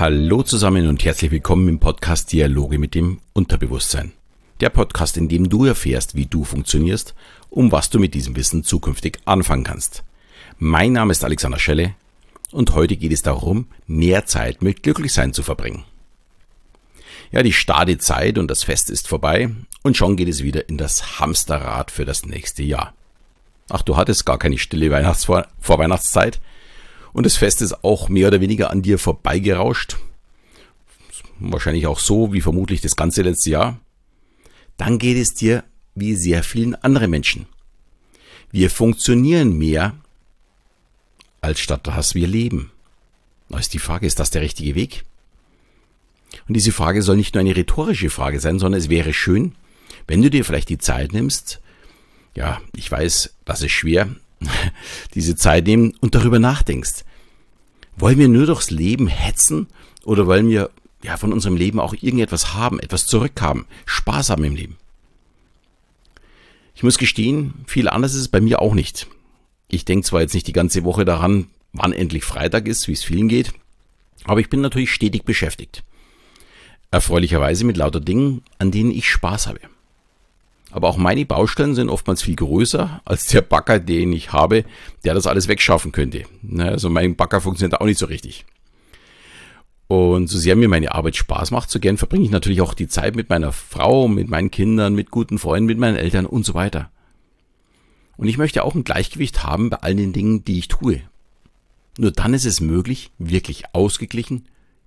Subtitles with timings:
[0.00, 4.12] Hallo zusammen und herzlich willkommen im Podcast Dialoge mit dem Unterbewusstsein.
[4.60, 7.14] Der Podcast, in dem du erfährst, wie du funktionierst,
[7.50, 10.02] um was du mit diesem Wissen zukünftig anfangen kannst.
[10.58, 11.94] Mein Name ist Alexander Schelle
[12.50, 15.84] und heute geht es darum, mehr Zeit mit Glücklichsein zu verbringen.
[17.30, 19.50] Ja, die starre Zeit und das Fest ist vorbei
[19.82, 22.94] und schon geht es wieder in das Hamsterrad für das nächste Jahr.
[23.68, 26.40] Ach, du hattest gar keine stille Weihnachtsvor Vorweihnachtszeit
[27.12, 29.96] und das Fest ist auch mehr oder weniger an dir vorbeigerauscht.
[31.38, 33.80] Wahrscheinlich auch so wie vermutlich das ganze letzte Jahr.
[34.76, 35.64] Dann geht es dir
[35.94, 37.46] wie sehr vielen anderen Menschen.
[38.50, 39.94] Wir funktionieren mehr,
[41.40, 42.72] als statt dass wir leben.
[43.48, 45.04] Da ist die Frage, ist das der richtige Weg?
[46.46, 49.54] Und diese Frage soll nicht nur eine rhetorische Frage sein, sondern es wäre schön,
[50.06, 51.60] wenn du dir vielleicht die Zeit nimmst,
[52.34, 54.08] ja, ich weiß, das ist schwer,
[55.14, 57.04] diese Zeit nehmen und darüber nachdenkst.
[57.96, 59.66] Wollen wir nur durchs Leben hetzen
[60.04, 60.70] oder wollen wir
[61.02, 64.76] ja von unserem Leben auch irgendetwas haben, etwas zurückhaben, Spaß haben im Leben?
[66.74, 69.06] Ich muss gestehen, viel anders ist es bei mir auch nicht.
[69.68, 73.04] Ich denke zwar jetzt nicht die ganze Woche daran, wann endlich Freitag ist, wie es
[73.04, 73.52] vielen geht,
[74.24, 75.84] aber ich bin natürlich stetig beschäftigt.
[76.90, 79.60] Erfreulicherweise mit lauter Dingen, an denen ich Spaß habe.
[80.70, 84.64] Aber auch meine Baustellen sind oftmals viel größer als der Bagger, den ich habe,
[85.04, 86.24] der das alles wegschaffen könnte.
[86.58, 88.44] Also mein Bagger funktioniert auch nicht so richtig.
[89.88, 92.86] Und so sehr mir meine Arbeit Spaß macht, so gern verbringe ich natürlich auch die
[92.86, 96.54] Zeit mit meiner Frau, mit meinen Kindern, mit guten Freunden, mit meinen Eltern und so
[96.54, 96.92] weiter.
[98.16, 101.02] Und ich möchte auch ein Gleichgewicht haben bei all den Dingen, die ich tue.
[101.98, 104.46] Nur dann ist es möglich, wirklich ausgeglichen,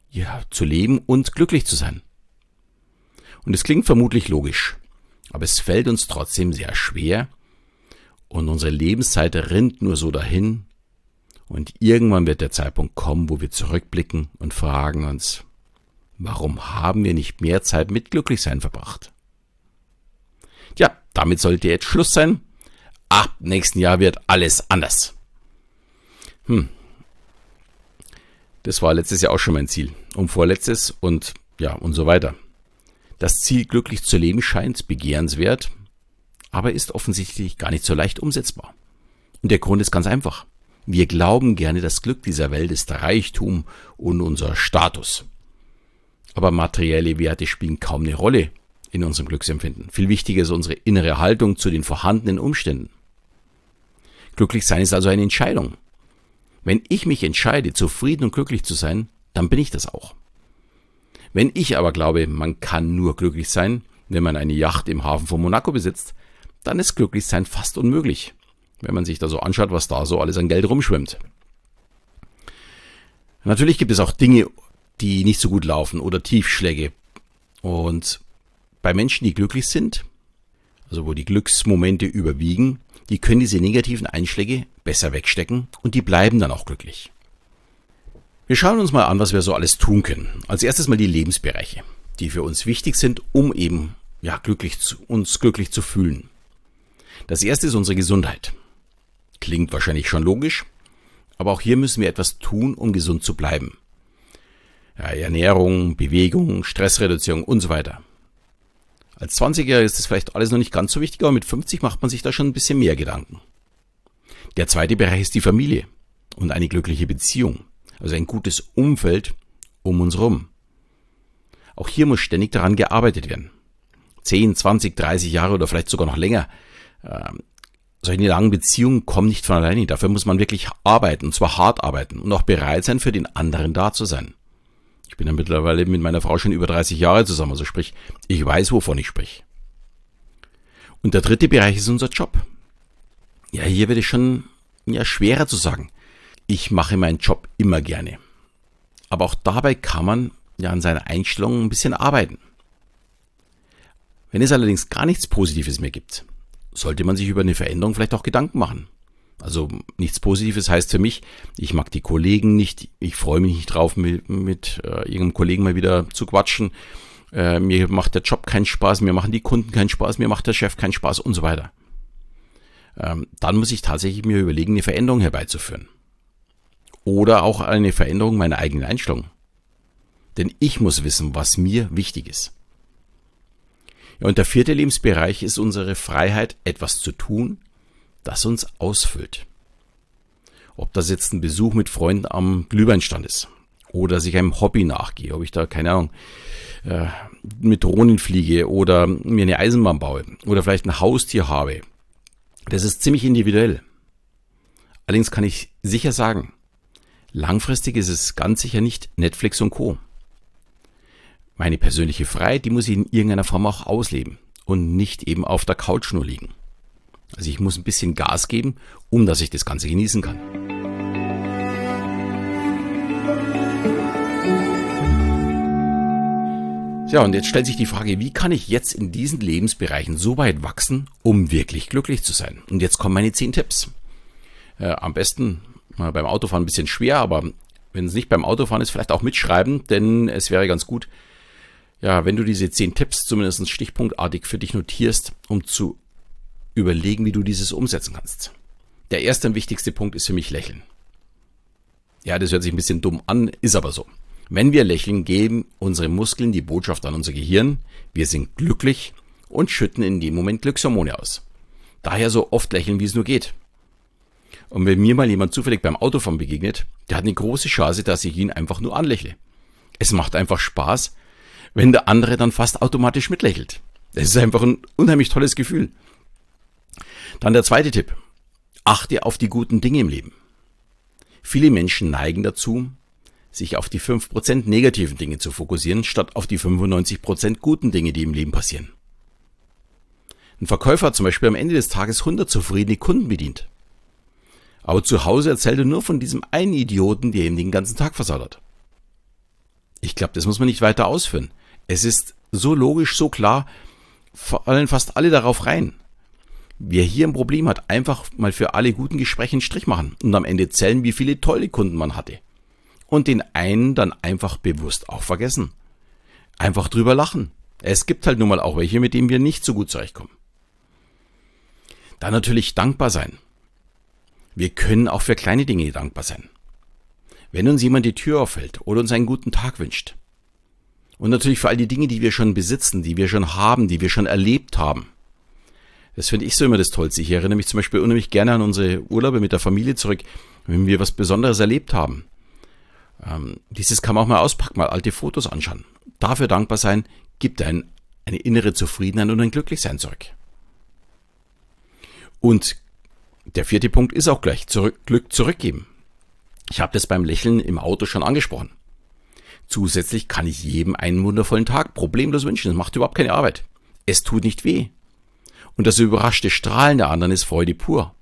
[0.10, 2.02] ja, zu leben und glücklich zu sein.
[3.44, 4.78] Und es klingt vermutlich logisch.
[5.34, 7.28] Aber es fällt uns trotzdem sehr schwer
[8.30, 10.68] und unsere Lebenszeit rinnt nur so dahin
[11.48, 15.44] und irgendwann wird der Zeitpunkt kommen, wo wir zurückblicken und fragen uns,
[16.20, 19.12] warum haben wir nicht mehr Zeit mit Glücklichsein verbracht?
[20.78, 22.42] Ja, damit sollte jetzt Schluss sein.
[23.10, 25.16] Ab nächsten Jahr wird alles anders.
[26.46, 26.70] Hm.
[28.64, 29.94] Das war letztes Jahr auch schon mein Ziel.
[30.16, 32.36] Und vorletztes und ja, und so weiter.
[33.24, 35.72] Das Ziel, glücklich zu leben, scheint begehrenswert,
[36.52, 38.76] aber ist offensichtlich gar nicht so leicht umsetzbar.
[39.42, 40.46] Und der Grund ist ganz einfach.
[40.86, 43.64] Wir glauben gerne, das Glück dieser Welt ist Reichtum
[43.96, 45.24] und unser Status.
[46.34, 48.50] Aber materielle Werte spielen kaum eine Rolle
[48.92, 49.90] in unserem Glücksempfinden.
[49.90, 52.90] Viel wichtiger ist unsere innere Haltung zu den vorhandenen Umständen.
[54.36, 55.76] Glücklich sein ist also eine Entscheidung.
[56.66, 60.14] Wenn ich mich entscheide, zufrieden und glücklich zu sein, dann bin ich das auch.
[61.34, 65.28] Wenn ich aber glaube, man kann nur glücklich sein, wenn man eine Yacht im Hafen
[65.28, 66.14] von Monaco besitzt,
[66.64, 68.34] dann ist glücklich sein fast unmöglich,
[68.82, 71.18] wenn man sich da so anschaut, was da so alles an Geld rumschwimmt.
[73.44, 74.48] Natürlich gibt es auch Dinge,
[75.02, 76.94] die nicht so gut laufen oder Tiefschläge.
[77.62, 78.22] Und
[78.82, 80.06] bei Menschen, die glücklich sind,
[80.90, 82.80] also wo die Glücksmomente überwiegen,
[83.10, 87.12] die können diese negativen Einschläge besser wegstecken und die bleiben dann auch glücklich.
[88.46, 90.44] Wir schauen uns mal an, was wir so alles tun können.
[90.48, 91.82] Als erstes mal die Lebensbereiche,
[92.20, 96.30] die für uns wichtig sind, um eben ja, glücklich zu, uns glücklich zu fühlen.
[97.28, 98.54] Das erste ist unsere Gesundheit.
[99.40, 100.66] Klingt wahrscheinlich schon logisch,
[101.38, 103.78] aber auch hier müssen wir etwas tun, um gesund zu bleiben.
[104.98, 108.02] Ja, Ernährung, Bewegung, Stressreduzierung und so weiter.
[109.16, 112.02] Als 20er ist das vielleicht alles noch nicht ganz so wichtig, aber mit 50 macht
[112.02, 113.40] man sich da schon ein bisschen mehr Gedanken.
[114.58, 115.88] Der zweite Bereich ist die Familie
[116.36, 117.64] und eine glückliche Beziehung
[118.00, 119.34] also ein gutes Umfeld
[119.84, 120.50] um uns rum.
[121.76, 123.52] Auch hier muss ständig daran gearbeitet werden.
[124.24, 126.48] 10, 20, 30 Jahre oder vielleicht sogar noch länger.
[127.04, 127.40] Ähm,
[128.02, 129.86] solche langen Beziehungen kommen nicht von alleine.
[129.86, 133.26] Dafür muss man wirklich arbeiten, und zwar hart arbeiten und auch bereit sein, für den
[133.36, 134.34] anderen da zu sein.
[135.08, 137.94] Ich bin ja mittlerweile mit meiner Frau schon über 30 Jahre zusammen, also sprich,
[138.28, 139.44] ich weiß, wovon ich sprich.
[141.02, 142.34] Und der dritte Bereich ist unser Job.
[143.52, 144.46] Ja, hier wird es schon
[144.86, 145.90] ja, schwerer zu sagen
[146.48, 148.18] ich mache meinen Job immer gerne.
[149.10, 152.38] Aber auch dabei kann man ja an seiner Einstellung ein bisschen arbeiten.
[154.32, 156.26] Wenn es allerdings gar nichts Positives mehr gibt,
[156.74, 158.88] sollte man sich über eine Veränderung vielleicht auch Gedanken machen.
[159.40, 159.68] Also
[159.98, 161.22] nichts Positives heißt für mich,
[161.58, 165.64] ich mag die Kollegen nicht, ich freue mich nicht drauf, mit, mit äh, irgendeinem Kollegen
[165.64, 166.72] mal wieder zu quatschen.
[167.32, 170.48] Äh, mir macht der Job keinen Spaß, mir machen die Kunden keinen Spaß, mir macht
[170.48, 171.72] der Chef keinen Spaß und so weiter.
[172.98, 175.90] Ähm, dann muss ich tatsächlich mir überlegen, eine Veränderung herbeizuführen
[177.04, 179.26] oder auch eine Veränderung meiner eigenen Einstellung.
[180.38, 182.54] Denn ich muss wissen, was mir wichtig ist.
[184.20, 187.58] Ja, und der vierte Lebensbereich ist unsere Freiheit, etwas zu tun,
[188.24, 189.46] das uns ausfüllt.
[190.76, 193.48] Ob das jetzt ein Besuch mit Freunden am Glühweinstand ist
[193.92, 196.10] oder dass ich einem Hobby nachgehe, ob ich da, keine Ahnung,
[196.84, 197.08] äh,
[197.60, 201.82] mit Drohnen fliege oder mir eine Eisenbahn baue oder vielleicht ein Haustier habe.
[202.66, 203.82] Das ist ziemlich individuell.
[205.06, 206.54] Allerdings kann ich sicher sagen,
[207.34, 209.98] langfristig ist es ganz sicher nicht Netflix und Co.
[211.56, 215.66] Meine persönliche Freiheit, die muss ich in irgendeiner Form auch ausleben und nicht eben auf
[215.66, 216.50] der Couch nur liegen.
[217.36, 218.76] Also ich muss ein bisschen Gas geben,
[219.10, 220.40] um dass ich das Ganze genießen kann.
[227.12, 230.38] Ja, und jetzt stellt sich die Frage, wie kann ich jetzt in diesen Lebensbereichen so
[230.38, 232.64] weit wachsen, um wirklich glücklich zu sein?
[232.72, 233.92] Und jetzt kommen meine zehn Tipps.
[234.80, 235.62] Äh, am besten
[235.98, 237.44] beim Autofahren ein bisschen schwer, aber
[237.94, 241.08] wenn es nicht beim Autofahren ist, vielleicht auch mitschreiben, denn es wäre ganz gut,
[242.02, 245.98] ja, wenn du diese zehn Tipps zumindest stichpunktartig für dich notierst, um zu
[246.76, 248.52] überlegen, wie du dieses umsetzen kannst.
[249.12, 250.82] Der erste und wichtigste Punkt ist für mich Lächeln.
[252.24, 254.08] Ja, das hört sich ein bisschen dumm an, ist aber so.
[254.50, 257.80] Wenn wir lächeln, geben unsere Muskeln die Botschaft an unser Gehirn,
[258.14, 259.14] wir sind glücklich
[259.50, 261.46] und schütten in dem Moment Glückshormone aus.
[262.02, 263.54] Daher so oft lächeln, wie es nur geht.
[264.74, 268.26] Und wenn mir mal jemand zufällig beim Autofahren begegnet, der hat eine große Chance, dass
[268.26, 269.36] ich ihn einfach nur anlächle.
[270.00, 271.16] Es macht einfach Spaß,
[271.76, 273.82] wenn der andere dann fast automatisch mitlächelt.
[274.16, 275.92] Das ist einfach ein unheimlich tolles Gefühl.
[277.40, 278.16] Dann der zweite Tipp.
[278.84, 280.34] Achte auf die guten Dinge im Leben.
[281.44, 282.90] Viele Menschen neigen dazu,
[283.52, 288.24] sich auf die 5% negativen Dinge zu fokussieren, statt auf die 95% guten Dinge, die
[288.24, 288.92] im Leben passieren.
[290.60, 293.70] Ein Verkäufer hat zum Beispiel am Ende des Tages 100 zufriedene Kunden bedient.
[294.84, 298.16] Aber zu Hause erzählt er nur von diesem einen Idioten, der ihm den ganzen Tag
[298.16, 298.60] versaut hat.
[300.02, 301.52] Ich glaube, das muss man nicht weiter ausführen.
[301.88, 303.66] Es ist so logisch, so klar,
[304.34, 305.94] fallen fast alle darauf rein.
[306.80, 310.36] Wer hier ein Problem hat, einfach mal für alle guten Gespräche einen Strich machen und
[310.36, 312.40] am Ende zählen, wie viele tolle Kunden man hatte
[313.08, 315.72] und den einen dann einfach bewusst auch vergessen.
[316.58, 317.52] Einfach drüber lachen.
[317.82, 320.32] Es gibt halt nun mal auch welche, mit denen wir nicht so gut zurechtkommen.
[322.20, 323.38] Dann natürlich dankbar sein.
[324.56, 326.50] Wir können auch für kleine Dinge dankbar sein.
[327.52, 330.16] Wenn uns jemand die Tür aufhält oder uns einen guten Tag wünscht.
[331.18, 334.02] Und natürlich für all die Dinge, die wir schon besitzen, die wir schon haben, die
[334.02, 335.08] wir schon erlebt haben.
[336.16, 337.22] Das finde ich so immer das Tollste.
[337.22, 340.20] Ich erinnere mich zum Beispiel unheimlich gerne an unsere Urlaube mit der Familie zurück,
[340.68, 342.26] wenn wir was Besonderes erlebt haben.
[343.26, 345.86] Ähm, dieses kann man auch mal auspacken, mal alte Fotos anschauen.
[346.20, 347.06] Dafür dankbar sein,
[347.40, 347.90] gibt ein,
[348.26, 350.26] eine innere Zufriedenheit und ein Glücklichsein zurück.
[352.40, 352.83] Und
[353.56, 355.88] der vierte Punkt ist auch gleich zurück, Glück zurückgeben.
[356.70, 358.72] Ich habe das beim Lächeln im Auto schon angesprochen.
[359.68, 362.72] Zusätzlich kann ich jedem einen wundervollen Tag problemlos wünschen.
[362.72, 363.64] Es macht überhaupt keine Arbeit.
[364.06, 364.88] Es tut nicht weh.
[365.78, 368.14] Und das überraschte Strahlen der anderen ist Freude pur.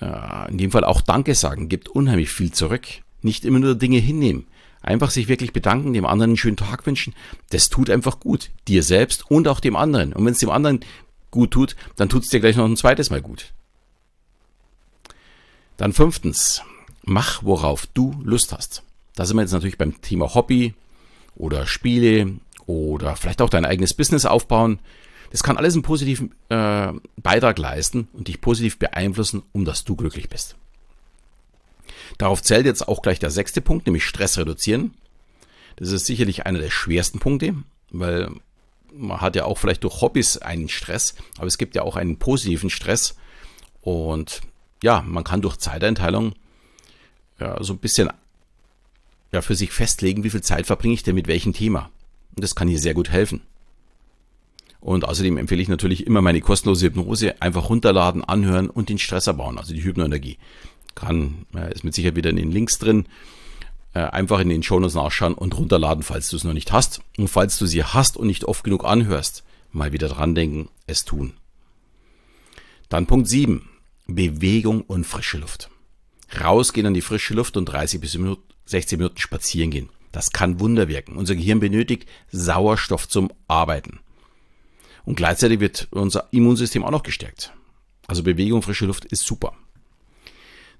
[0.00, 2.86] In dem Fall auch Danke sagen, gibt unheimlich viel zurück.
[3.22, 4.46] Nicht immer nur Dinge hinnehmen.
[4.82, 7.14] Einfach sich wirklich bedanken, dem anderen einen schönen Tag wünschen.
[7.50, 8.50] Das tut einfach gut.
[8.68, 10.12] Dir selbst und auch dem anderen.
[10.12, 10.80] Und wenn es dem anderen
[11.30, 13.52] gut tut, dann tut es dir gleich noch ein zweites Mal gut.
[15.76, 16.62] Dann fünftens,
[17.02, 18.82] mach, worauf du Lust hast.
[19.14, 20.74] Da sind wir jetzt natürlich beim Thema Hobby
[21.36, 22.32] oder Spiele
[22.66, 24.78] oder vielleicht auch dein eigenes Business aufbauen.
[25.30, 29.96] Das kann alles einen positiven äh, Beitrag leisten und dich positiv beeinflussen, um dass du
[29.96, 30.56] glücklich bist.
[32.18, 34.94] Darauf zählt jetzt auch gleich der sechste Punkt, nämlich Stress reduzieren.
[35.76, 37.54] Das ist sicherlich einer der schwersten Punkte,
[37.90, 38.30] weil
[38.92, 42.18] man hat ja auch vielleicht durch Hobbys einen Stress, aber es gibt ja auch einen
[42.18, 43.16] positiven Stress.
[43.82, 44.40] Und
[44.82, 46.34] ja, man kann durch Zeiteinteilung
[47.38, 48.10] ja, so ein bisschen
[49.32, 51.90] ja, für sich festlegen, wie viel Zeit verbringe ich denn mit welchem Thema.
[52.34, 53.42] Und das kann hier sehr gut helfen.
[54.80, 59.26] Und außerdem empfehle ich natürlich immer meine kostenlose Hypnose einfach runterladen, anhören und den Stress
[59.26, 60.38] erbauen, also die Hypnoenergie
[60.94, 63.06] kann, ist mit Sicherheit wieder in den Links drin.
[63.94, 67.00] Äh, einfach in den Shownotes nachschauen und runterladen, falls du es noch nicht hast.
[67.16, 69.42] Und falls du sie hast und nicht oft genug anhörst,
[69.72, 71.34] mal wieder dran denken, es tun.
[72.88, 73.68] Dann Punkt 7.
[74.06, 75.70] Bewegung und frische Luft.
[76.40, 78.18] Rausgehen an die frische Luft und 30 bis
[78.66, 79.88] 60 Minuten spazieren gehen.
[80.12, 81.16] Das kann Wunder wirken.
[81.16, 84.00] Unser Gehirn benötigt Sauerstoff zum Arbeiten.
[85.04, 87.52] Und gleichzeitig wird unser Immunsystem auch noch gestärkt.
[88.06, 89.54] Also Bewegung, frische Luft ist super.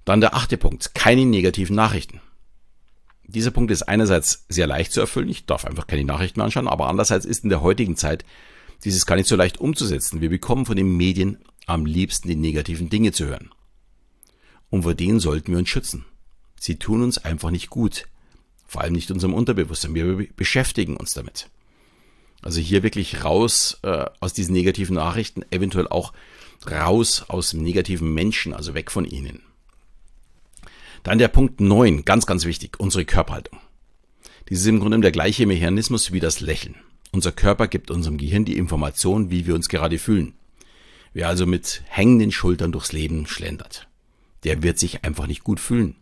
[0.04, 2.20] Dann der achte Punkt, keine negativen Nachrichten.
[3.24, 6.68] Dieser Punkt ist einerseits sehr leicht zu erfüllen, ich darf einfach keine Nachrichten mehr anschauen,
[6.68, 8.24] aber andererseits ist in der heutigen Zeit
[8.84, 10.20] dieses gar nicht so leicht umzusetzen.
[10.20, 13.50] Wir bekommen von den Medien am liebsten die negativen Dinge zu hören.
[14.70, 16.04] Und vor denen sollten wir uns schützen.
[16.58, 18.06] Sie tun uns einfach nicht gut.
[18.66, 19.94] Vor allem nicht unserem Unterbewusstsein.
[19.94, 21.48] Wir beschäftigen uns damit.
[22.42, 26.12] Also hier wirklich raus äh, aus diesen negativen Nachrichten, eventuell auch
[26.70, 29.42] raus aus negativen Menschen, also weg von ihnen.
[31.02, 33.60] Dann der Punkt 9, ganz, ganz wichtig, unsere Körperhaltung.
[34.48, 36.76] Dies ist im Grunde der gleiche Mechanismus wie das Lächeln.
[37.12, 40.34] Unser Körper gibt unserem Gehirn die Information, wie wir uns gerade fühlen.
[41.16, 43.88] Wer also mit hängenden Schultern durchs Leben schlendert,
[44.44, 45.96] der wird sich einfach nicht gut fühlen.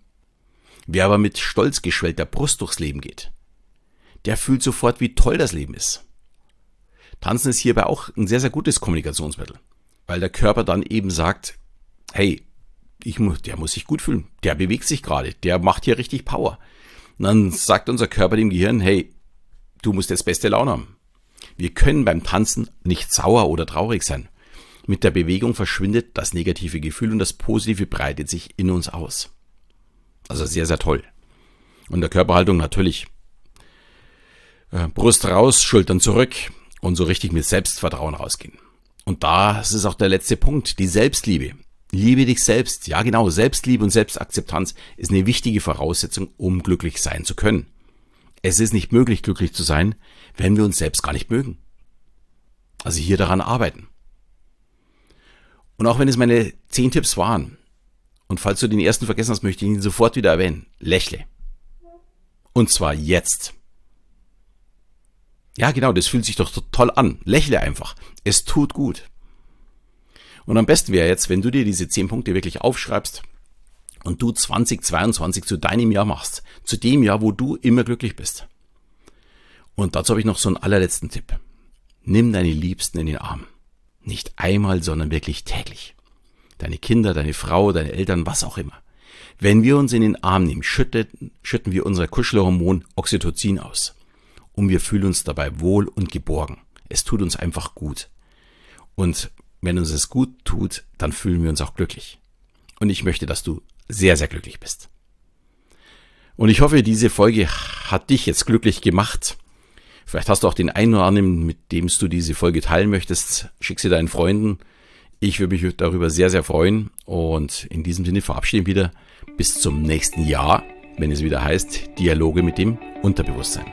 [0.89, 3.31] Wer aber mit stolz geschwellter Brust durchs Leben geht,
[4.25, 6.05] der fühlt sofort, wie toll das Leben ist.
[7.21, 9.57] Tanzen ist hierbei auch ein sehr, sehr gutes Kommunikationsmittel,
[10.09, 11.61] weil der Körper dann eben sagt,
[12.13, 12.43] hey,
[13.05, 16.25] ich muss, der muss sich gut fühlen, der bewegt sich gerade, der macht hier richtig
[16.25, 16.59] Power.
[17.21, 19.15] Und dann sagt unser Körper dem Gehirn, hey,
[19.81, 20.97] du musst jetzt beste Laune haben.
[21.57, 24.29] Wir können beim Tanzen nicht sauer oder traurig sein.
[24.87, 29.31] Mit der Bewegung verschwindet das negative Gefühl und das Positive breitet sich in uns aus.
[30.29, 31.03] Also sehr, sehr toll.
[31.89, 33.07] Und der Körperhaltung natürlich.
[34.71, 36.35] Äh, Brust raus, Schultern zurück
[36.81, 38.59] und so richtig mit Selbstvertrauen rausgehen.
[39.05, 41.53] Und das ist auch der letzte Punkt, die Selbstliebe.
[41.91, 42.89] Liebe dich selbst.
[42.89, 43.31] Ja, genau.
[43.31, 47.67] Selbstliebe und Selbstakzeptanz ist eine wichtige Voraussetzung, um glücklich sein zu können.
[48.43, 49.95] Es ist nicht möglich, glücklich zu sein,
[50.37, 51.59] wenn wir uns selbst gar nicht mögen.
[52.83, 53.89] Also hier daran arbeiten.
[55.77, 57.59] Und auch wenn es meine zehn Tipps waren,
[58.27, 60.67] und falls du den ersten vergessen hast, möchte ich ihn sofort wieder erwähnen.
[60.79, 61.25] Lächle.
[62.53, 63.53] Und zwar jetzt.
[65.57, 67.21] Ja, genau, das fühlt sich doch toll an.
[67.25, 67.95] Lächle einfach.
[68.25, 69.05] Es tut gut.
[70.47, 73.23] Und am besten wäre jetzt, wenn du dir diese zehn Punkte wirklich aufschreibst
[74.05, 78.47] und du 2022 zu deinem Jahr machst, zu dem Jahr, wo du immer glücklich bist.
[79.75, 81.39] Und dazu habe ich noch so einen allerletzten Tipp.
[82.03, 83.47] Nimm deine Liebsten in den Arm.
[84.05, 85.95] Nicht einmal, sondern wirklich täglich.
[86.59, 88.81] Deine Kinder, deine Frau, deine Eltern, was auch immer.
[89.39, 93.95] Wenn wir uns in den Arm nehmen, schütten, schütten wir unser Kuschelhormon Oxytocin aus.
[94.53, 96.59] Und wir fühlen uns dabei wohl und geborgen.
[96.89, 98.09] Es tut uns einfach gut.
[98.95, 99.31] Und
[99.61, 102.21] wenn uns es gut tut, dann fühlen wir uns auch glücklich.
[102.79, 104.91] Und ich möchte, dass du sehr, sehr glücklich bist.
[106.37, 109.37] Und ich hoffe, diese Folge hat dich jetzt glücklich gemacht.
[110.07, 113.49] Vielleicht hast du auch den einen oder anderen, mit dem du diese Folge teilen möchtest.
[113.61, 114.59] Schick sie deinen Freunden.
[115.21, 116.91] Ich würde mich darüber sehr, sehr freuen.
[117.05, 118.93] Und in diesem Sinne verabschieden wir wieder
[119.37, 120.63] bis zum nächsten Jahr,
[120.99, 123.67] wenn es wieder heißt Dialoge mit dem Unterbewusstsein.